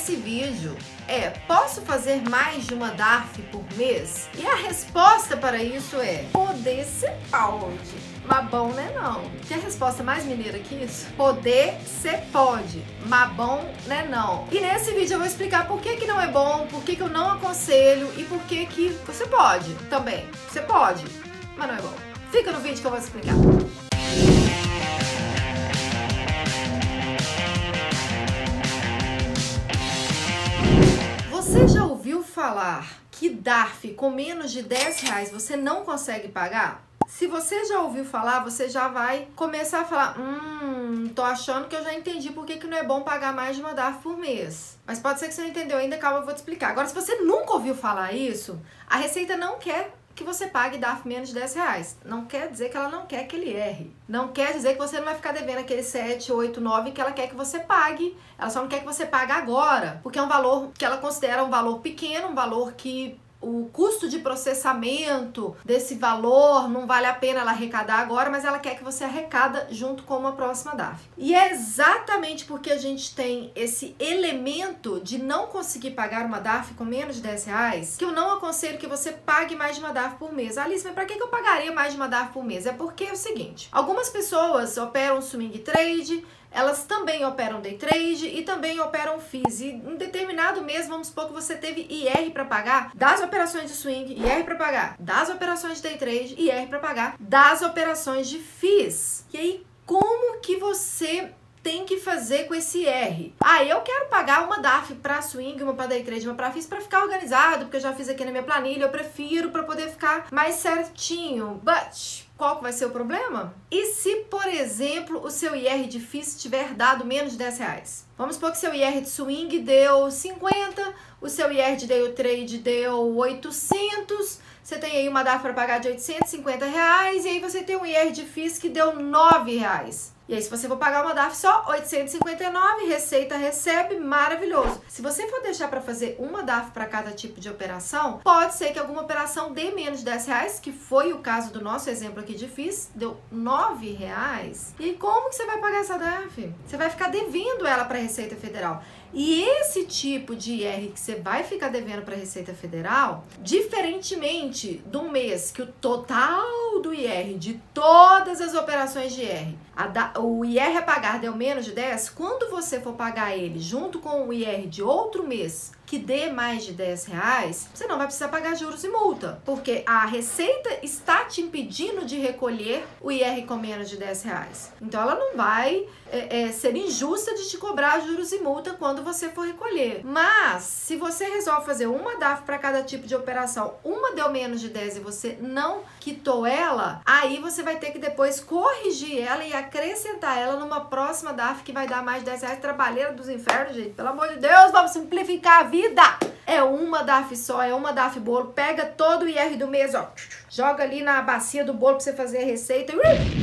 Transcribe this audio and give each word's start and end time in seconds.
desse 0.00 0.16
vídeo 0.16 0.74
é: 1.06 1.28
posso 1.46 1.82
fazer 1.82 2.22
mais 2.28 2.66
de 2.66 2.72
uma 2.72 2.90
DARF 2.90 3.42
por 3.52 3.62
mês? 3.76 4.28
E 4.36 4.46
a 4.46 4.54
resposta 4.54 5.36
para 5.36 5.62
isso 5.62 5.96
é: 5.96 6.24
poder 6.32 6.84
ser 6.84 7.14
pode. 7.30 8.10
Mas 8.24 8.48
bom, 8.48 8.68
né 8.68 8.90
não. 8.94 9.22
A 9.50 9.62
resposta 9.62 10.02
mais 10.02 10.24
mineira 10.24 10.58
que 10.58 10.74
isso? 10.74 11.06
Poder 11.16 11.78
ser 11.82 12.22
pode, 12.32 12.82
mas 13.06 13.30
bom, 13.32 13.62
né 13.86 14.06
não. 14.08 14.46
E 14.50 14.60
nesse 14.60 14.92
vídeo 14.92 15.14
eu 15.14 15.18
vou 15.18 15.26
explicar 15.26 15.66
por 15.66 15.80
que 15.80 15.96
que 15.96 16.06
não 16.06 16.20
é 16.20 16.28
bom, 16.28 16.66
por 16.70 16.82
que 16.82 16.96
que 16.96 17.02
eu 17.02 17.08
não 17.08 17.30
aconselho 17.32 18.10
e 18.16 18.24
por 18.24 18.40
que 18.42 18.66
que 18.66 18.88
você 19.06 19.26
pode 19.26 19.74
também. 19.90 20.26
Você 20.48 20.62
pode, 20.62 21.04
mas 21.56 21.68
não 21.68 21.76
é 21.76 21.80
bom. 21.82 21.94
Fica 22.30 22.52
no 22.52 22.60
vídeo 22.60 22.80
que 22.80 22.86
eu 22.86 22.90
vou 22.90 23.00
explicar. 23.00 23.34
Você 31.50 31.66
já 31.66 31.84
ouviu 31.84 32.22
falar 32.22 33.00
que 33.10 33.28
DARF 33.28 33.92
com 33.94 34.08
menos 34.08 34.52
de 34.52 34.62
10 34.62 35.00
reais 35.00 35.32
você 35.32 35.56
não 35.56 35.84
consegue 35.84 36.28
pagar? 36.28 36.80
Se 37.08 37.26
você 37.26 37.64
já 37.64 37.80
ouviu 37.80 38.04
falar, 38.04 38.44
você 38.44 38.68
já 38.68 38.86
vai 38.86 39.26
começar 39.34 39.80
a 39.80 39.84
falar: 39.84 40.16
Hum, 40.16 41.10
tô 41.12 41.22
achando 41.24 41.66
que 41.66 41.74
eu 41.74 41.82
já 41.82 41.92
entendi 41.92 42.30
por 42.30 42.46
que, 42.46 42.56
que 42.56 42.68
não 42.68 42.78
é 42.78 42.84
bom 42.84 43.02
pagar 43.02 43.34
mais 43.34 43.56
de 43.56 43.62
uma 43.62 43.74
DARF 43.74 44.00
por 44.00 44.16
mês. 44.16 44.78
Mas 44.86 45.00
pode 45.00 45.18
ser 45.18 45.26
que 45.26 45.34
você 45.34 45.42
não 45.42 45.48
entendeu 45.48 45.76
ainda, 45.76 45.98
calma, 45.98 46.20
eu 46.20 46.24
vou 46.24 46.32
te 46.32 46.36
explicar. 46.36 46.70
Agora, 46.70 46.86
se 46.86 46.94
você 46.94 47.16
nunca 47.16 47.52
ouviu 47.52 47.74
falar 47.74 48.12
isso, 48.12 48.56
a 48.88 48.96
Receita 48.96 49.36
não 49.36 49.58
quer 49.58 49.92
que 50.20 50.24
você 50.24 50.48
pague 50.48 50.76
DARF 50.76 51.08
menos 51.08 51.30
de 51.30 51.34
10 51.34 51.54
reais. 51.54 51.96
Não 52.04 52.26
quer 52.26 52.50
dizer 52.50 52.68
que 52.68 52.76
ela 52.76 52.90
não 52.90 53.06
quer 53.06 53.26
que 53.26 53.34
ele 53.34 53.54
erre. 53.54 53.90
Não 54.06 54.28
quer 54.28 54.52
dizer 54.52 54.74
que 54.74 54.78
você 54.78 54.98
não 54.98 55.06
vai 55.06 55.14
ficar 55.14 55.32
devendo 55.32 55.60
aquele 55.60 55.82
7, 55.82 56.30
8, 56.30 56.60
9 56.60 56.90
que 56.90 57.00
ela 57.00 57.10
quer 57.10 57.26
que 57.26 57.34
você 57.34 57.58
pague. 57.58 58.14
Ela 58.38 58.50
só 58.50 58.60
não 58.60 58.68
quer 58.68 58.80
que 58.80 58.84
você 58.84 59.06
pague 59.06 59.32
agora. 59.32 59.98
Porque 60.02 60.18
é 60.18 60.22
um 60.22 60.28
valor 60.28 60.72
que 60.76 60.84
ela 60.84 60.98
considera 60.98 61.42
um 61.42 61.48
valor 61.48 61.80
pequeno, 61.80 62.28
um 62.28 62.34
valor 62.34 62.74
que 62.74 63.18
o 63.40 63.68
custo 63.72 64.08
de 64.08 64.18
processamento 64.18 65.56
desse 65.64 65.94
valor 65.94 66.68
não 66.68 66.86
vale 66.86 67.06
a 67.06 67.14
pena 67.14 67.40
ela 67.40 67.52
arrecadar 67.52 68.00
agora, 68.00 68.30
mas 68.30 68.44
ela 68.44 68.58
quer 68.58 68.76
que 68.76 68.84
você 68.84 69.04
arrecada 69.04 69.68
junto 69.70 70.02
com 70.02 70.16
uma 70.16 70.32
próxima 70.32 70.74
DAF. 70.74 71.08
E 71.16 71.34
é 71.34 71.50
exatamente 71.52 72.44
porque 72.44 72.70
a 72.70 72.78
gente 72.78 73.14
tem 73.14 73.50
esse 73.54 73.94
elemento 73.98 75.00
de 75.00 75.18
não 75.18 75.46
conseguir 75.46 75.92
pagar 75.92 76.26
uma 76.26 76.38
DAF 76.38 76.74
com 76.74 76.84
menos 76.84 77.16
de 77.16 77.22
10 77.22 77.44
reais 77.44 77.96
que 77.96 78.04
eu 78.04 78.12
não 78.12 78.32
aconselho 78.32 78.78
que 78.78 78.86
você 78.86 79.12
pague 79.12 79.56
mais 79.56 79.76
de 79.76 79.82
uma 79.82 79.92
DAF 79.92 80.16
por 80.16 80.32
mês. 80.32 80.58
Alice, 80.58 80.84
mas 80.84 80.94
para 80.94 81.04
que 81.04 81.20
eu 81.20 81.28
pagaria 81.28 81.72
mais 81.72 81.92
de 81.92 81.96
uma 81.96 82.08
DAF 82.08 82.32
por 82.32 82.44
mês? 82.44 82.66
É 82.66 82.72
porque 82.72 83.04
é 83.04 83.12
o 83.12 83.16
seguinte: 83.16 83.68
algumas 83.72 84.10
pessoas 84.10 84.76
operam 84.76 85.22
swing 85.22 85.58
trade 85.60 86.24
elas 86.50 86.84
também 86.84 87.24
operam 87.24 87.60
day 87.60 87.76
trade 87.76 88.26
e 88.26 88.42
também 88.42 88.80
operam 88.80 89.20
FIIs. 89.20 89.60
E 89.60 89.70
em 89.70 89.96
determinado 89.96 90.62
mês, 90.62 90.88
vamos 90.88 91.08
supor 91.08 91.26
que 91.26 91.32
você 91.32 91.56
teve 91.56 91.86
IR 91.88 92.30
para 92.32 92.44
pagar 92.44 92.92
das 92.94 93.20
operações 93.20 93.70
de 93.70 93.76
swing, 93.76 94.14
IR 94.14 94.44
para 94.44 94.56
pagar 94.56 94.96
das 94.98 95.28
operações 95.28 95.76
de 95.76 95.82
day 95.82 95.96
trade, 95.96 96.34
IR 96.38 96.68
para 96.68 96.78
pagar 96.78 97.16
das 97.18 97.62
operações 97.62 98.28
de 98.28 98.38
FIIs. 98.38 99.24
E 99.32 99.38
aí, 99.38 99.66
como 99.86 100.40
que 100.40 100.56
você 100.56 101.32
tem 101.62 101.84
que 101.84 101.98
fazer 101.98 102.44
com 102.44 102.54
esse 102.54 102.86
R. 102.86 103.34
Ah, 103.40 103.62
eu 103.62 103.80
quero 103.82 104.06
pagar 104.08 104.44
uma 104.44 104.58
DAF 104.58 104.94
para 104.94 105.20
swing, 105.20 105.62
uma 105.62 105.74
para 105.74 105.88
day 105.88 106.02
trade, 106.02 106.26
uma 106.26 106.34
para 106.34 106.50
FIIs 106.50 106.66
para 106.66 106.80
ficar 106.80 107.02
organizado, 107.02 107.64
porque 107.64 107.76
eu 107.76 107.80
já 107.80 107.92
fiz 107.92 108.08
aqui 108.08 108.24
na 108.24 108.30
minha 108.30 108.42
planilha, 108.42 108.84
eu 108.84 108.88
prefiro 108.88 109.50
para 109.50 109.62
poder 109.62 109.90
ficar 109.90 110.26
mais 110.30 110.54
certinho. 110.54 111.60
But 111.62 112.29
qual 112.40 112.58
vai 112.58 112.72
ser 112.72 112.86
o 112.86 112.90
problema? 112.90 113.54
E 113.70 113.92
se, 113.92 114.24
por 114.30 114.46
exemplo, 114.46 115.22
o 115.22 115.30
seu 115.30 115.54
IR 115.54 115.86
de 115.86 116.00
FIIs 116.00 116.40
tiver 116.40 116.72
dado 116.72 117.04
menos 117.04 117.32
de 117.32 117.38
10 117.38 117.58
reais? 117.58 118.06
Vamos 118.16 118.36
supor 118.36 118.50
que 118.50 118.56
seu 118.56 118.72
IR 118.72 119.02
de 119.02 119.10
swing 119.10 119.58
deu 119.58 120.10
50, 120.10 120.94
o 121.20 121.28
seu 121.28 121.52
IR 121.52 121.76
de 121.76 121.86
day 121.86 122.10
trade 122.12 122.56
deu 122.56 123.14
800, 123.14 124.40
você 124.64 124.78
tem 124.78 124.92
aí 124.92 125.08
uma 125.08 125.22
DAF 125.22 125.42
para 125.42 125.52
pagar 125.52 125.80
de 125.80 125.88
850 125.88 126.64
reais, 126.64 127.26
e 127.26 127.28
aí 127.28 127.40
você 127.40 127.62
tem 127.62 127.76
um 127.76 127.84
IR 127.84 128.10
de 128.10 128.24
FIIs 128.24 128.58
que 128.58 128.70
deu 128.70 128.94
9 128.96 129.58
reais. 129.58 130.14
E 130.30 130.34
aí, 130.34 130.40
se 130.40 130.48
você 130.48 130.68
for 130.68 130.76
pagar 130.76 131.04
uma 131.04 131.12
DAF 131.12 131.36
só, 131.36 131.64
859, 131.66 132.86
receita 132.86 133.36
recebe, 133.36 133.98
maravilhoso. 133.98 134.80
Se 134.86 135.02
você 135.02 135.26
for 135.26 135.42
deixar 135.42 135.66
para 135.66 135.80
fazer 135.80 136.14
uma 136.20 136.44
DAF 136.44 136.70
para 136.70 136.86
cada 136.86 137.10
tipo 137.10 137.40
de 137.40 137.50
operação, 137.50 138.20
pode 138.22 138.54
ser 138.54 138.72
que 138.72 138.78
alguma 138.78 139.02
operação 139.02 139.52
dê 139.52 139.72
menos 139.72 139.98
de 139.98 140.04
10 140.04 140.26
reais, 140.26 140.60
que 140.60 140.70
foi 140.70 141.12
o 141.12 141.18
caso 141.18 141.52
do 141.52 141.60
nosso 141.60 141.90
exemplo 141.90 142.20
aqui 142.20 142.29
de 142.34 142.48
FIS, 142.48 142.90
deu 142.94 143.16
9 143.30 143.92
reais. 143.92 144.74
E 144.78 144.92
como 144.92 145.28
que 145.28 145.36
você 145.36 145.46
vai 145.46 145.58
pagar 145.58 145.80
essa 145.80 145.98
DAF? 145.98 146.52
Você 146.66 146.76
vai 146.76 146.90
ficar 146.90 147.08
devendo 147.08 147.66
ela 147.66 147.84
para 147.84 147.98
a 147.98 148.02
Receita 148.02 148.36
Federal. 148.36 148.82
E 149.12 149.42
esse 149.42 149.84
tipo 149.86 150.36
de 150.36 150.52
IR 150.52 150.92
que 150.92 151.00
você 151.00 151.16
vai 151.16 151.42
ficar 151.42 151.68
devendo 151.68 152.02
para 152.02 152.14
a 152.14 152.18
Receita 152.18 152.54
Federal, 152.54 153.24
diferentemente 153.42 154.80
do 154.86 155.10
mês 155.10 155.50
que 155.50 155.62
o 155.62 155.66
total 155.66 156.46
do 156.80 156.92
IR 156.92 157.38
de 157.38 157.60
todas 157.72 158.40
as 158.40 158.54
operações 158.54 159.12
de 159.12 159.22
IR, 159.22 159.54
da, 159.88 160.12
o 160.18 160.44
IR 160.44 160.76
a 160.76 160.82
pagar 160.82 161.18
deu 161.18 161.34
menos 161.34 161.64
de 161.64 161.72
10, 161.72 162.10
quando 162.10 162.50
você 162.50 162.80
for 162.80 162.94
pagar 162.94 163.36
ele 163.36 163.58
junto 163.58 163.98
com 163.98 164.28
o 164.28 164.32
IR 164.32 164.66
de 164.68 164.82
outro 164.82 165.26
mês 165.26 165.72
que 165.90 165.98
dê 165.98 166.30
mais 166.30 166.64
de 166.64 166.72
10 166.72 167.06
reais, 167.06 167.68
você 167.74 167.84
não 167.88 167.96
vai 167.96 168.06
precisar 168.06 168.28
pagar 168.28 168.54
juros 168.54 168.84
e 168.84 168.88
multa, 168.88 169.42
porque 169.44 169.82
a 169.84 170.06
Receita 170.06 170.78
está 170.84 171.24
te 171.24 171.40
impedindo 171.40 172.04
de 172.04 172.16
recolher 172.16 172.86
o 173.00 173.10
IR 173.10 173.44
com 173.44 173.56
menos 173.56 173.90
de 173.90 173.96
10 173.96 174.22
reais. 174.22 174.72
Então 174.80 175.02
ela 175.02 175.16
não 175.16 175.36
vai 175.36 175.84
é, 176.12 176.42
é, 176.42 176.52
ser 176.52 176.76
injusta 176.76 177.34
de 177.34 177.48
te 177.48 177.58
cobrar 177.58 177.98
juros 178.02 178.30
e 178.30 178.38
multa 178.38 178.74
quando 178.74 179.02
você 179.02 179.30
for 179.30 179.44
recolher. 179.44 180.02
Mas 180.04 180.62
se 180.62 180.96
você 180.96 181.24
resolve 181.24 181.66
fazer 181.66 181.88
uma 181.88 182.16
DAF 182.18 182.42
para 182.42 182.58
cada 182.58 182.84
tipo 182.84 183.08
de 183.08 183.16
operação, 183.16 183.74
uma 183.82 184.12
deu 184.12 184.30
menos 184.30 184.60
de 184.60 184.68
10 184.68 184.98
e 184.98 185.00
você 185.00 185.38
não 185.40 185.80
quitou 185.98 186.46
ela, 186.46 186.69
aí 187.04 187.38
você 187.38 187.62
vai 187.62 187.76
ter 187.76 187.90
que 187.90 187.98
depois 187.98 188.40
corrigir 188.40 189.20
ela 189.20 189.44
e 189.44 189.52
acrescentar 189.52 190.38
ela 190.38 190.56
numa 190.56 190.82
próxima 190.82 191.32
DAF 191.32 191.62
que 191.62 191.72
vai 191.72 191.86
dar 191.86 192.02
mais 192.02 192.20
de 192.20 192.30
10 192.30 192.42
reais. 192.42 192.58
Trabalheira 192.60 193.12
dos 193.12 193.28
infernos, 193.28 193.74
gente. 193.74 193.90
Pelo 193.90 194.08
amor 194.08 194.28
de 194.28 194.36
Deus, 194.36 194.70
vamos 194.70 194.92
simplificar 194.92 195.60
a 195.60 195.62
vida 195.64 195.80
vida. 195.80 196.02
É 196.46 196.62
uma 196.62 197.02
DAF 197.02 197.36
só, 197.36 197.62
é 197.62 197.72
uma 197.74 197.92
DAF 197.92 198.18
bolo. 198.20 198.52
Pega 198.52 198.84
todo 198.84 199.22
o 199.22 199.28
IR 199.28 199.56
do 199.56 199.66
mês, 199.66 199.94
ó. 199.94 200.10
Joga 200.48 200.82
ali 200.82 201.02
na 201.02 201.22
bacia 201.22 201.64
do 201.64 201.72
bolo 201.72 201.94
pra 201.94 202.04
você 202.04 202.12
fazer 202.12 202.38
a 202.38 202.44
receita. 202.44 202.92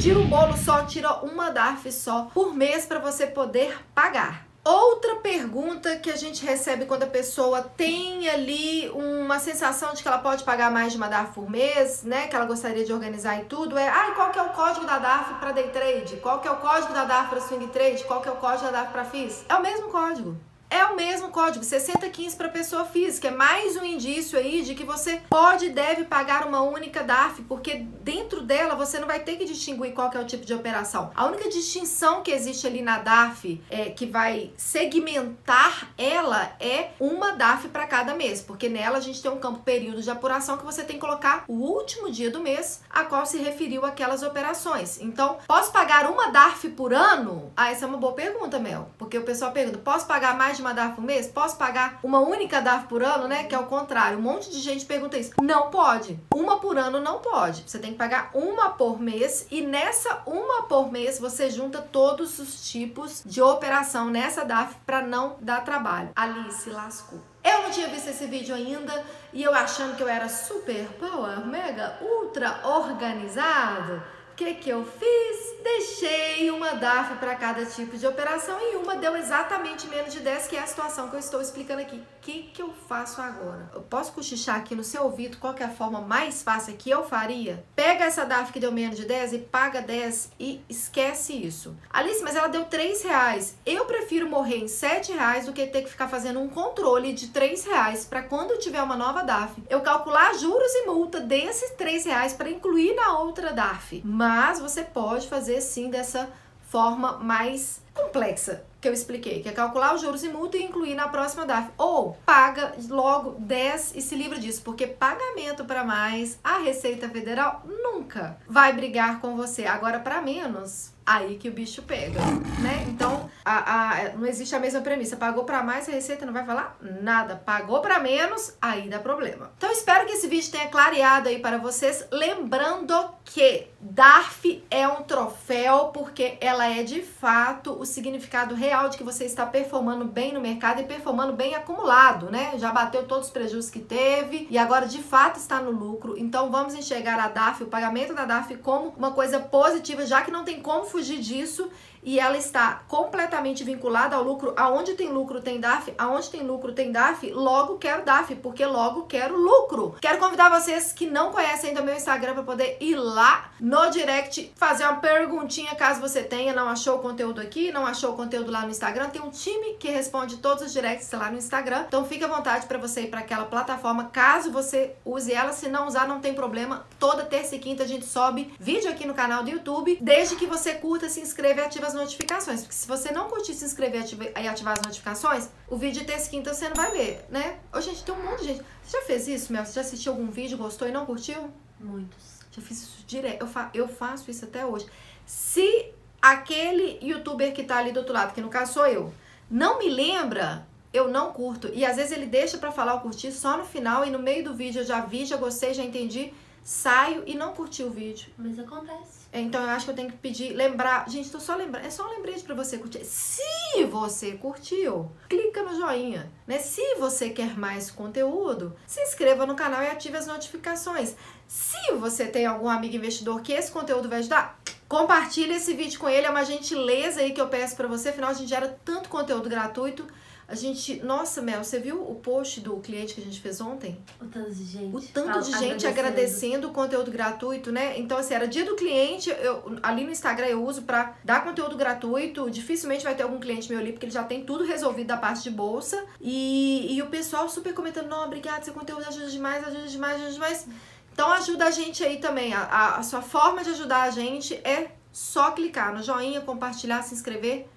Tira 0.02 0.20
um 0.20 0.28
bolo 0.28 0.56
só, 0.58 0.86
tira 0.86 1.14
uma 1.24 1.50
DAF 1.50 1.92
só 1.92 2.30
por 2.34 2.54
mês 2.54 2.86
para 2.86 3.00
você 3.00 3.26
poder 3.26 3.78
pagar. 3.96 4.47
Outra 4.68 5.16
pergunta 5.16 5.96
que 5.96 6.12
a 6.12 6.18
gente 6.18 6.46
recebe 6.46 6.84
quando 6.84 7.04
a 7.04 7.08
pessoa 7.08 7.62
tem 7.62 8.28
ali 8.28 8.90
uma 8.90 9.40
sensação 9.40 9.94
de 9.94 10.02
que 10.02 10.08
ela 10.10 10.18
pode 10.18 10.44
pagar 10.44 10.70
mais 10.70 10.92
de 10.92 10.98
uma 10.98 11.08
DARF 11.08 11.36
por 11.36 11.50
mês, 11.50 12.04
né? 12.04 12.28
Que 12.28 12.36
ela 12.36 12.44
gostaria 12.44 12.84
de 12.84 12.92
organizar 12.92 13.40
e 13.40 13.46
tudo, 13.46 13.78
é 13.78 13.88
ah, 13.88 14.12
qual 14.14 14.30
que 14.30 14.38
é 14.38 14.42
o 14.42 14.50
código 14.50 14.86
da 14.86 15.00
DARF 15.00 15.36
para 15.36 15.54
day 15.54 15.70
trade? 15.70 16.18
Qual 16.18 16.42
que 16.42 16.50
é 16.50 16.52
o 16.52 16.58
código 16.58 16.92
da 16.92 17.06
DARF 17.06 17.30
para 17.30 17.40
swing 17.40 17.68
trade? 17.68 18.04
Qual 18.04 18.20
que 18.20 18.28
é 18.28 18.32
o 18.34 18.36
código 18.36 18.66
da 18.66 18.72
DARF 18.72 18.92
para 18.92 19.06
FIIs? 19.06 19.46
É 19.48 19.56
o 19.56 19.62
mesmo 19.62 19.88
código. 19.88 20.36
É 20.70 20.84
o 20.84 20.98
mesmo 20.98 21.30
código, 21.30 21.64
6015 21.64 22.36
para 22.36 22.50
pessoa 22.50 22.84
física. 22.84 23.30
É 23.30 23.32
mais 23.32 23.78
um 23.78 23.86
indício 23.86 24.38
aí 24.38 24.62
de 24.64 24.76
que 24.76 24.84
você 24.84 25.22
pode 25.30 25.68
e 25.68 25.70
deve 25.70 26.04
pagar 26.04 26.46
uma 26.46 26.62
única 26.62 27.04
DARF, 27.04 27.42
porque 27.44 27.86
dentro 28.02 28.42
dela 28.42 28.76
você 28.76 29.00
não 29.00 29.08
vai 29.08 29.22
ter 29.22 29.38
que 29.38 29.46
distinguir 29.46 29.94
qual 29.94 30.10
que 30.10 30.18
é 30.18 30.20
o 30.20 30.26
tipo 30.26 30.46
de 30.46 30.54
operação. 30.54 31.10
A 31.16 31.26
única 31.26 31.50
distinção 31.50 32.22
que 32.22 32.32
existe 32.32 32.68
ali 32.68 32.82
na 32.82 33.00
DARF 33.00 33.64
é, 33.70 33.92
que 33.92 34.06
vai 34.06 34.52
segmentar 34.58 35.90
ela 35.98 36.52
é 36.60 36.90
uma 37.00 37.32
DARF 37.32 37.70
para 37.70 37.88
cada 37.88 38.14
mês, 38.14 38.42
porque 38.42 38.68
nela 38.68 38.98
a 38.98 39.02
gente 39.02 39.22
tem 39.22 39.32
um 39.32 39.40
campo 39.40 39.60
período 39.60 40.02
de 40.02 40.12
apuração 40.12 40.58
que 40.58 40.66
você 40.66 40.84
tem 40.84 40.98
que 40.98 41.02
colocar 41.02 41.46
o 41.48 41.54
último 41.54 42.12
dia 42.12 42.30
do 42.30 42.42
mês 42.42 42.82
a 42.90 43.06
qual 43.06 43.26
se 43.26 43.38
referiu 43.38 43.86
aquelas 43.86 44.22
operações. 44.22 45.00
Então, 45.00 45.38
posso 45.48 45.72
pagar 45.72 46.12
uma 46.12 46.30
DARF 46.30 46.68
por 46.70 46.94
ano? 46.94 47.54
Ah, 47.56 47.72
essa 47.72 47.86
é 47.86 47.88
uma 47.88 47.98
boa 47.98 48.14
pergunta, 48.14 48.60
Mel, 48.60 48.90
porque 48.98 49.18
o 49.18 49.24
pessoal 49.24 49.54
pergunta: 49.54 49.78
posso 49.78 50.06
pagar 50.06 50.38
mais 50.38 50.57
de 50.58 50.62
uma 50.62 50.74
DARF 50.74 50.96
por 50.96 51.04
mês? 51.04 51.28
Posso 51.28 51.56
pagar 51.56 52.00
uma 52.04 52.20
única 52.20 52.60
DARF 52.60 52.88
por 52.88 53.02
ano, 53.02 53.28
né? 53.28 53.46
Que 53.46 53.56
é 53.56 53.60
o 53.60 53.66
contrário. 53.66 54.18
Um 54.18 54.22
monte 54.22 54.52
de 54.52 54.60
gente 54.60 54.86
pergunta 54.86 55.18
isso. 55.18 55.32
Não 55.42 55.70
pode. 55.70 56.20
Uma 56.34 56.60
por 56.60 56.78
ano 56.78 57.00
não 57.00 57.20
pode. 57.20 57.64
Você 57.66 57.80
tem 57.80 57.92
que 57.92 57.98
pagar 57.98 58.32
uma 58.34 58.72
por 58.72 59.00
mês 59.00 59.48
e 59.50 59.62
nessa 59.62 60.22
uma 60.26 60.64
por 60.64 60.92
mês 60.92 61.20
você 61.20 61.50
junta 61.50 61.82
todos 61.82 62.40
os 62.40 62.70
tipos 62.70 63.22
de 63.26 63.42
operação 63.42 64.10
nessa 64.10 64.44
DARF 64.44 64.76
para 64.86 65.02
não 65.02 65.38
dar 65.40 65.64
trabalho. 65.64 66.10
Alice 66.16 66.70
lascou. 66.70 67.20
Eu 67.44 67.64
não 67.64 67.72
tinha 67.72 67.88
visto 67.88 68.10
esse 68.10 68.26
vídeo 68.26 68.54
ainda 68.54 69.06
e 69.32 69.42
eu 69.42 69.54
achando 69.54 69.96
que 69.96 70.04
eu 70.04 70.08
era 70.08 70.28
super 70.28 70.86
power, 71.00 71.46
mega, 71.46 71.98
ultra 72.02 72.60
organizado 72.68 74.02
que 74.38 74.54
que 74.54 74.70
eu 74.70 74.86
fiz? 74.86 75.57
Deixei 75.68 76.50
uma 76.50 76.76
DAF 76.76 77.16
para 77.18 77.36
cada 77.36 77.66
tipo 77.66 77.98
de 77.98 78.08
operação 78.08 78.58
e 78.62 78.78
uma 78.78 78.96
deu 78.96 79.18
exatamente 79.18 79.86
menos 79.88 80.14
de 80.14 80.22
10, 80.22 80.48
que 80.48 80.56
é 80.56 80.62
a 80.62 80.66
situação 80.66 81.10
que 81.10 81.16
eu 81.16 81.20
estou 81.20 81.42
explicando 81.42 81.82
aqui. 81.82 81.98
O 81.98 82.04
que 82.22 82.44
que 82.54 82.62
eu 82.62 82.74
faço 82.88 83.22
agora? 83.22 83.70
Eu 83.74 83.82
posso 83.82 84.14
cochichar 84.14 84.56
aqui 84.56 84.76
no 84.76 84.84
seu 84.84 85.04
ouvido 85.04 85.38
qual 85.38 85.54
é 85.60 85.66
a 85.66 85.70
forma 85.70 86.00
mais 86.00 86.42
fácil 86.42 86.76
que 86.78 86.90
eu 86.90 87.04
faria? 87.04 87.66
Pega 87.76 88.06
essa 88.06 88.26
DAF 88.26 88.54
que 88.54 88.62
deu 88.62 88.72
menos 88.72 88.96
de 88.96 89.06
10 89.06 89.34
e 89.34 89.38
paga 89.40 89.82
10 89.82 90.32
e 90.40 90.62
esquece 90.70 91.34
isso. 91.34 91.76
Alice, 91.90 92.24
mas 92.24 92.36
ela 92.36 92.48
deu 92.48 92.64
3 92.66 93.04
reais. 93.04 93.56
Eu 93.66 93.86
prefiro 93.86 94.30
morrer 94.30 94.58
em 94.58 94.70
7 94.70 95.12
reais 95.12 95.46
do 95.46 95.54
que 95.54 95.68
ter 95.68 95.82
que 95.82 95.90
ficar 95.90 96.08
fazendo 96.08 96.40
um 96.40 96.48
controle 96.48 97.12
de 97.12 97.28
3 97.28 97.66
reais 97.66 98.06
para 98.06 98.24
quando 98.24 98.52
eu 98.52 98.60
tiver 98.60 98.82
uma 98.82 98.96
nova 98.96 99.22
DAF, 99.22 99.62
eu 99.70 99.82
calcular 99.82 100.34
juros 100.36 100.74
e 100.76 100.86
multa 100.86 101.20
desses 101.20 101.72
3 101.72 102.06
reais 102.06 102.34
para 102.34 102.50
incluir 102.50 102.96
na 102.96 103.20
outra 103.20 103.52
DAF. 103.52 104.02
Mas 104.06 104.62
você 104.62 104.82
pode 104.82 105.28
fazer 105.28 105.57
sim 105.62 105.90
dessa 105.90 106.30
forma 106.70 107.14
mais 107.20 107.82
complexa 107.94 108.64
que 108.80 108.88
eu 108.88 108.94
expliquei, 108.94 109.42
que 109.42 109.50
é 109.50 109.52
calcular 109.52 109.96
os 109.96 110.02
juros 110.02 110.24
e 110.24 110.30
multa 110.30 110.58
e 110.58 110.64
incluir 110.64 110.94
na 110.94 111.08
próxima 111.08 111.46
DAF. 111.46 111.70
Ou 111.78 112.16
paga 112.26 112.74
logo 112.90 113.32
10 113.40 113.96
e 113.96 114.02
se 114.02 114.16
livra 114.16 114.40
disso, 114.40 114.62
porque 114.64 114.86
pagamento 114.86 115.66
para 115.66 115.84
mais, 115.84 116.40
a 116.44 116.60
Receita 116.60 117.10
Federal 117.10 117.64
nunca 117.66 118.38
vai 118.48 118.74
brigar 118.74 119.20
com 119.20 119.36
você. 119.36 119.66
Agora, 119.66 120.00
para 120.00 120.22
menos, 120.22 120.94
aí 121.06 121.38
que 121.38 121.50
o 121.50 121.52
bicho 121.52 121.82
pega, 121.82 122.20
né? 122.62 122.86
Então, 122.88 123.30
a, 123.44 124.06
a, 124.06 124.10
não 124.10 124.28
existe 124.28 124.56
a 124.56 124.60
mesma 124.60 124.82
premissa. 124.82 125.18
Pagou 125.18 125.44
para 125.44 125.64
mais, 125.64 125.90
a 125.90 125.92
Receita 125.94 126.26
não 126.26 126.34
vai 126.34 126.46
falar 126.46 126.78
nada. 127.02 127.36
Pagou 127.36 127.82
para 127.82 128.00
menos, 128.00 128.56
aí 128.62 128.88
dá 128.88 129.00
problema. 129.00 129.52
Então, 129.58 129.72
espero 129.72 130.06
que 130.06 130.12
esse 130.12 130.28
vídeo 130.28 130.52
tenha 130.52 130.68
clareado 130.68 131.30
aí 131.30 131.40
para 131.40 131.58
vocês. 131.58 132.06
Lembrando 132.12 132.94
que 133.26 133.68
DARF 133.80 134.64
é 134.70 134.88
um 134.88 135.04
troféu 135.04 135.92
porque 135.94 136.38
ela 136.42 136.68
é 136.68 136.84
de 136.84 137.02
fato 137.02 137.72
o 137.80 137.86
significado 137.86 138.56
real 138.56 138.90
de 138.90 138.98
que 138.98 139.04
você 139.04 139.26
está 139.26 139.46
performando 139.46 140.06
bem 140.06 140.34
no 140.34 140.42
mercado 140.42 140.82
e 140.82 140.86
performando 140.86 141.34
bem 141.34 141.56
acumulado, 141.56 142.30
né? 142.30 142.54
Já 142.58 142.72
bateu 142.72 143.06
todos 143.06 143.28
os 143.28 143.32
prejuízos 143.32 143.70
que 143.72 143.80
teve 143.80 144.48
e 144.50 144.58
agora 144.58 144.86
de 144.86 145.02
fato 145.02 145.38
está 145.38 145.62
no 145.62 145.72
lucro. 145.72 146.18
Então, 146.18 146.50
vamos 146.50 146.74
enxergar 146.74 147.20
a 147.20 147.28
DARF, 147.28 147.64
o 147.64 147.68
pagamento 147.68 148.14
da 148.14 148.26
DARF 148.26 148.56
como 148.58 148.90
uma 148.98 149.12
coisa 149.12 149.40
positiva, 149.40 150.06
já 150.06 150.22
que 150.22 150.32
não 150.32 150.44
tem 150.44 150.62
como 150.62 150.86
fugir 150.86 151.20
disso 151.20 151.70
e 152.08 152.22
ela 152.22 152.38
está 152.38 152.84
completamente 152.88 153.66
vinculada 153.66 154.16
ao 154.16 154.24
lucro. 154.24 154.54
Aonde 154.56 154.94
tem 154.94 155.10
lucro 155.10 155.42
tem 155.42 155.60
DAF, 155.60 155.94
aonde 155.98 156.30
tem 156.30 156.42
lucro 156.42 156.72
tem 156.72 156.90
DAF, 156.90 157.30
logo 157.32 157.78
quero 157.78 158.06
DAF, 158.06 158.34
porque 158.36 158.66
logo 158.66 159.04
quero 159.04 159.36
lucro. 159.36 159.96
Quero 160.00 160.18
convidar 160.18 160.50
vocês 160.50 160.94
que 160.94 161.06
não 161.06 161.34
conhecem 161.34 161.70
ainda 161.70 161.82
meu 161.82 161.94
Instagram 161.94 162.34
para 162.34 162.44
poder 162.44 162.78
ir 162.80 162.96
lá 162.96 163.52
no 163.60 163.90
direct 163.90 164.54
fazer 164.58 164.84
uma 164.86 164.96
perguntinha 164.96 165.76
caso 165.76 166.02
você 166.02 166.24
tenha, 166.24 166.54
não 166.54 166.68
achou 166.68 166.98
o 166.98 167.00
conteúdo 167.00 167.40
aqui, 167.40 167.72
não 167.72 167.86
achou 167.86 168.14
o 168.14 168.16
conteúdo 168.16 168.52
lá 168.52 168.64
no 168.64 168.72
Instagram. 168.72 169.10
Tem 169.10 169.22
um 169.22 169.30
time 169.30 169.76
que 169.76 169.90
responde 169.90 170.38
todos 170.38 170.64
os 170.64 170.74
directs 170.74 171.12
lá 171.12 171.30
no 171.30 171.38
Instagram. 171.38 171.86
Então 171.88 172.06
fique 172.06 172.24
à 172.24 172.28
vontade 172.28 172.66
para 172.66 172.78
você 172.78 173.02
ir 173.02 173.08
para 173.08 173.20
aquela 173.20 173.46
plataforma, 173.46 174.06
caso 174.06 174.52
você 174.52 174.96
use 175.06 175.32
ela. 175.32 175.54
Se 175.54 175.70
não 175.70 175.88
usar, 175.88 176.08
não 176.08 176.20
tem 176.20 176.34
problema. 176.34 176.86
Toda 177.00 177.24
terça 177.24 177.56
e 177.56 177.60
quinta 177.60 177.84
a 177.84 177.88
gente 177.88 178.06
sobe 178.06 178.54
vídeo 178.60 178.90
aqui 178.90 179.06
no 179.06 179.14
canal 179.14 179.44
do 179.44 179.50
YouTube, 179.50 179.98
desde 180.02 180.36
que 180.36 180.48
você 180.48 180.74
curta, 180.74 181.08
se 181.08 181.22
inscreva 181.22 181.62
e 181.62 181.64
ative 181.66 181.86
as 181.86 181.94
notificações. 181.94 182.62
Porque 182.62 182.76
se 182.76 182.88
você 182.88 183.12
não 183.12 183.30
curtir, 183.30 183.54
se 183.54 183.66
inscrever 183.66 184.04
e 184.36 184.48
ativar 184.48 184.74
as 184.74 184.82
notificações, 184.82 185.50
o 185.70 185.78
vídeo 185.78 186.02
de 186.02 186.08
terça 186.08 186.28
e 186.28 186.30
quinta 186.32 186.54
você 186.54 186.68
não 186.68 186.76
vai 186.76 186.92
ver, 186.92 187.26
né? 187.30 187.58
Ô, 187.72 187.80
gente, 187.80 188.04
tem 188.04 188.16
um 188.16 188.24
monte 188.24 188.42
de 188.42 188.48
gente. 188.48 188.64
Você 188.84 188.98
já 188.98 189.04
fez 189.04 189.28
isso, 189.28 189.54
Mel? 189.54 189.66
Você 189.66 189.74
já 189.74 189.82
assistiu 189.82 190.14
algum 190.14 190.32
vídeo, 190.32 190.58
gostou 190.58 190.88
e 190.88 190.92
não 190.92 191.06
curtiu? 191.06 191.52
Muitos. 191.80 192.37
Já 192.58 192.64
fiz 192.64 192.82
isso 192.82 193.06
direto. 193.06 193.42
Eu, 193.42 193.48
fa 193.48 193.70
eu 193.74 193.88
faço 193.88 194.30
isso 194.32 194.44
até 194.44 194.66
hoje. 194.66 194.88
Se 195.26 195.94
aquele 196.22 196.98
youtuber 197.02 197.54
que 197.54 197.64
tá 197.64 197.78
ali 197.78 197.92
do 197.92 198.00
outro 198.00 198.14
lado, 198.14 198.34
que 198.34 198.42
no 198.42 198.50
caso 198.50 198.74
sou 198.74 198.88
eu, 198.88 199.14
não 199.50 199.78
me 199.78 199.88
lembra, 199.88 200.68
eu 200.92 201.08
não 201.08 201.32
curto. 201.32 201.70
E 201.72 201.86
às 201.86 201.96
vezes 201.96 202.12
ele 202.12 202.26
deixa 202.26 202.58
para 202.58 202.72
falar 202.72 202.96
o 202.96 203.02
curtir 203.02 203.32
só 203.32 203.58
no 203.58 203.64
final 203.64 204.04
e 204.04 204.10
no 204.10 204.20
meio 204.20 204.44
do 204.44 204.56
vídeo 204.56 204.82
eu 204.82 204.86
já 204.86 205.02
vi, 205.02 205.26
já 205.26 205.38
gostei, 205.38 205.74
já 205.74 205.84
entendi 205.84 206.34
saio 206.68 207.24
e 207.26 207.34
não 207.34 207.54
curti 207.54 207.82
o 207.82 207.90
vídeo. 207.90 208.30
Mas 208.38 208.60
acontece. 208.60 209.26
Então 209.32 209.62
eu 209.62 209.70
acho 209.70 209.86
que 209.86 209.92
eu 209.92 209.96
tenho 209.96 210.12
que 210.12 210.18
pedir, 210.18 210.54
lembrar. 210.54 211.10
Gente, 211.10 211.32
tô 211.32 211.40
só 211.40 211.56
lembrando. 211.56 211.86
É 211.86 211.90
só 211.90 212.06
um 212.06 212.10
lembrete 212.10 212.44
pra 212.44 212.54
você 212.54 212.78
curtir. 212.78 213.06
Se 213.06 213.86
você 213.90 214.34
curtiu, 214.34 215.10
clica 215.30 215.64
no 215.64 215.78
joinha. 215.78 216.30
Né? 216.46 216.60
Se 216.60 216.96
você 216.96 217.30
quer 217.30 217.58
mais 217.58 217.90
conteúdo, 217.90 218.76
se 218.86 219.02
inscreva 219.02 219.46
no 219.46 219.56
canal 219.56 219.82
e 219.82 219.88
ative 219.88 220.18
as 220.18 220.28
notificações. 220.28 221.16
Se 221.48 221.94
você 221.94 222.26
tem 222.26 222.46
algum 222.46 222.68
amigo 222.68 222.98
investidor 222.98 223.42
que 223.42 223.54
esse 223.54 223.72
conteúdo 223.72 224.10
vai 224.10 224.20
ajudar, 224.20 224.60
compartilhe 224.90 225.54
esse 225.54 225.74
vídeo 225.74 225.98
com 225.98 226.10
ele. 226.10 226.28
É 226.28 226.30
uma 226.30 226.44
gentileza 226.44 227.22
aí 227.22 227.32
que 227.32 227.40
eu 227.40 227.48
peço 227.48 227.78
pra 227.78 227.88
você. 227.88 228.10
Afinal, 228.10 228.32
a 228.32 228.34
gente 228.34 228.50
gera 228.50 228.78
tanto 228.84 229.08
conteúdo 229.08 229.48
gratuito. 229.48 230.06
A 230.48 230.56
gente, 230.56 231.04
nossa, 231.04 231.42
Mel, 231.42 231.62
você 231.62 231.78
viu 231.78 232.02
o 232.10 232.16
post 232.16 232.62
do 232.62 232.78
cliente 232.78 233.14
que 233.14 233.20
a 233.20 233.24
gente 233.24 233.42
fez 233.42 233.60
ontem? 233.60 234.02
O 234.22 234.26
tanto 234.28 234.50
de 234.56 234.64
gente. 234.64 234.96
O 234.96 235.02
tanto 235.02 235.42
de 235.42 235.52
gente 235.52 235.86
agradecendo. 235.86 235.88
agradecendo 235.88 236.68
o 236.70 236.72
conteúdo 236.72 237.12
gratuito, 237.12 237.70
né? 237.70 238.00
Então, 238.00 238.18
assim, 238.18 238.34
era 238.34 238.48
dia 238.48 238.64
do 238.64 238.74
cliente, 238.76 239.30
eu, 239.30 239.78
ali 239.84 240.06
no 240.06 240.12
Instagram 240.12 240.48
eu 240.48 240.64
uso 240.64 240.84
pra 240.84 241.16
dar 241.22 241.44
conteúdo 241.44 241.76
gratuito. 241.76 242.50
Dificilmente 242.50 243.04
vai 243.04 243.14
ter 243.14 243.24
algum 243.24 243.42
cliente 243.42 243.70
meu 243.70 243.78
ali, 243.78 243.92
porque 243.92 244.06
ele 244.06 244.14
já 244.14 244.24
tem 244.24 244.46
tudo 244.46 244.64
resolvido 244.64 245.08
da 245.08 245.18
parte 245.18 245.44
de 245.44 245.52
bolsa. 245.52 246.02
E, 246.22 246.96
e 246.96 247.02
o 247.02 247.08
pessoal 247.08 247.50
super 247.50 247.74
comentando: 247.74 248.08
não, 248.08 248.24
obrigado, 248.24 248.64
seu 248.64 248.74
conteúdo 248.74 249.04
ajuda 249.06 249.28
demais, 249.28 249.68
ajuda 249.68 249.88
demais, 249.88 250.16
ajuda 250.16 250.32
demais. 250.32 250.68
Então, 251.12 251.30
ajuda 251.34 251.66
a 251.66 251.72
gente 251.72 252.06
aí 252.06 252.20
também. 252.20 252.54
A, 252.54 252.62
a, 252.62 252.98
a 253.00 253.04
sua 253.04 253.22
forma 253.22 253.66
de 253.66 253.72
ajudar 253.72 254.04
a 254.04 254.12
gente 254.12 254.54
é 254.54 254.92
só 255.12 255.52
clicar 255.52 255.94
no 255.94 256.02
joinha, 256.02 256.40
compartilhar, 256.40 257.02
se 257.02 257.14
inscrever 257.14 257.68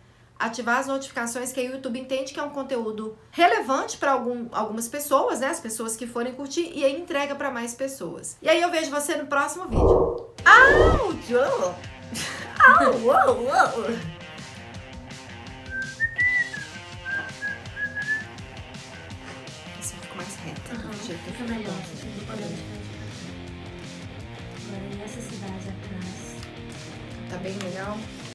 ativar 0.41 0.79
as 0.79 0.87
notificações 0.87 1.53
que 1.53 1.61
o 1.61 1.73
YouTube 1.73 2.01
entende 2.01 2.33
que 2.33 2.41
é 2.41 2.43
um 2.43 2.51
conteúdo 2.51 3.17
relevante 3.31 3.99
para 3.99 4.13
algum, 4.13 4.49
algumas 4.51 4.89
pessoas, 4.89 5.41
né? 5.41 5.49
As 5.49 5.61
pessoas 5.61 5.97
que 5.97 6.07
forem 6.07 6.33
curtir 6.33 6.73
e 6.75 6.85
aí 6.85 6.99
entrega 6.99 7.35
para 7.35 7.51
mais 7.51 7.75
pessoas. 7.75 8.37
E 8.41 8.49
aí 8.49 8.61
eu 8.61 8.71
vejo 8.71 8.91
você 8.91 9.17
no 9.17 9.27
próximo 9.27 9.69
vídeo. 9.69 10.27
Au, 12.59 12.95
uou, 13.03 13.45
uou. 13.45 13.91
Esse 19.79 19.95
ficou 19.95 20.17
mais 20.17 20.35
reto. 20.37 20.87
Uhum, 20.87 20.93
fica 20.93 21.45
melhor. 21.45 21.75
Agora 22.23 22.71
nessa 24.99 25.21
cidade 25.21 25.69
atrás. 25.69 26.37
Tá 27.29 27.37
bem 27.37 27.57
legal? 27.59 27.99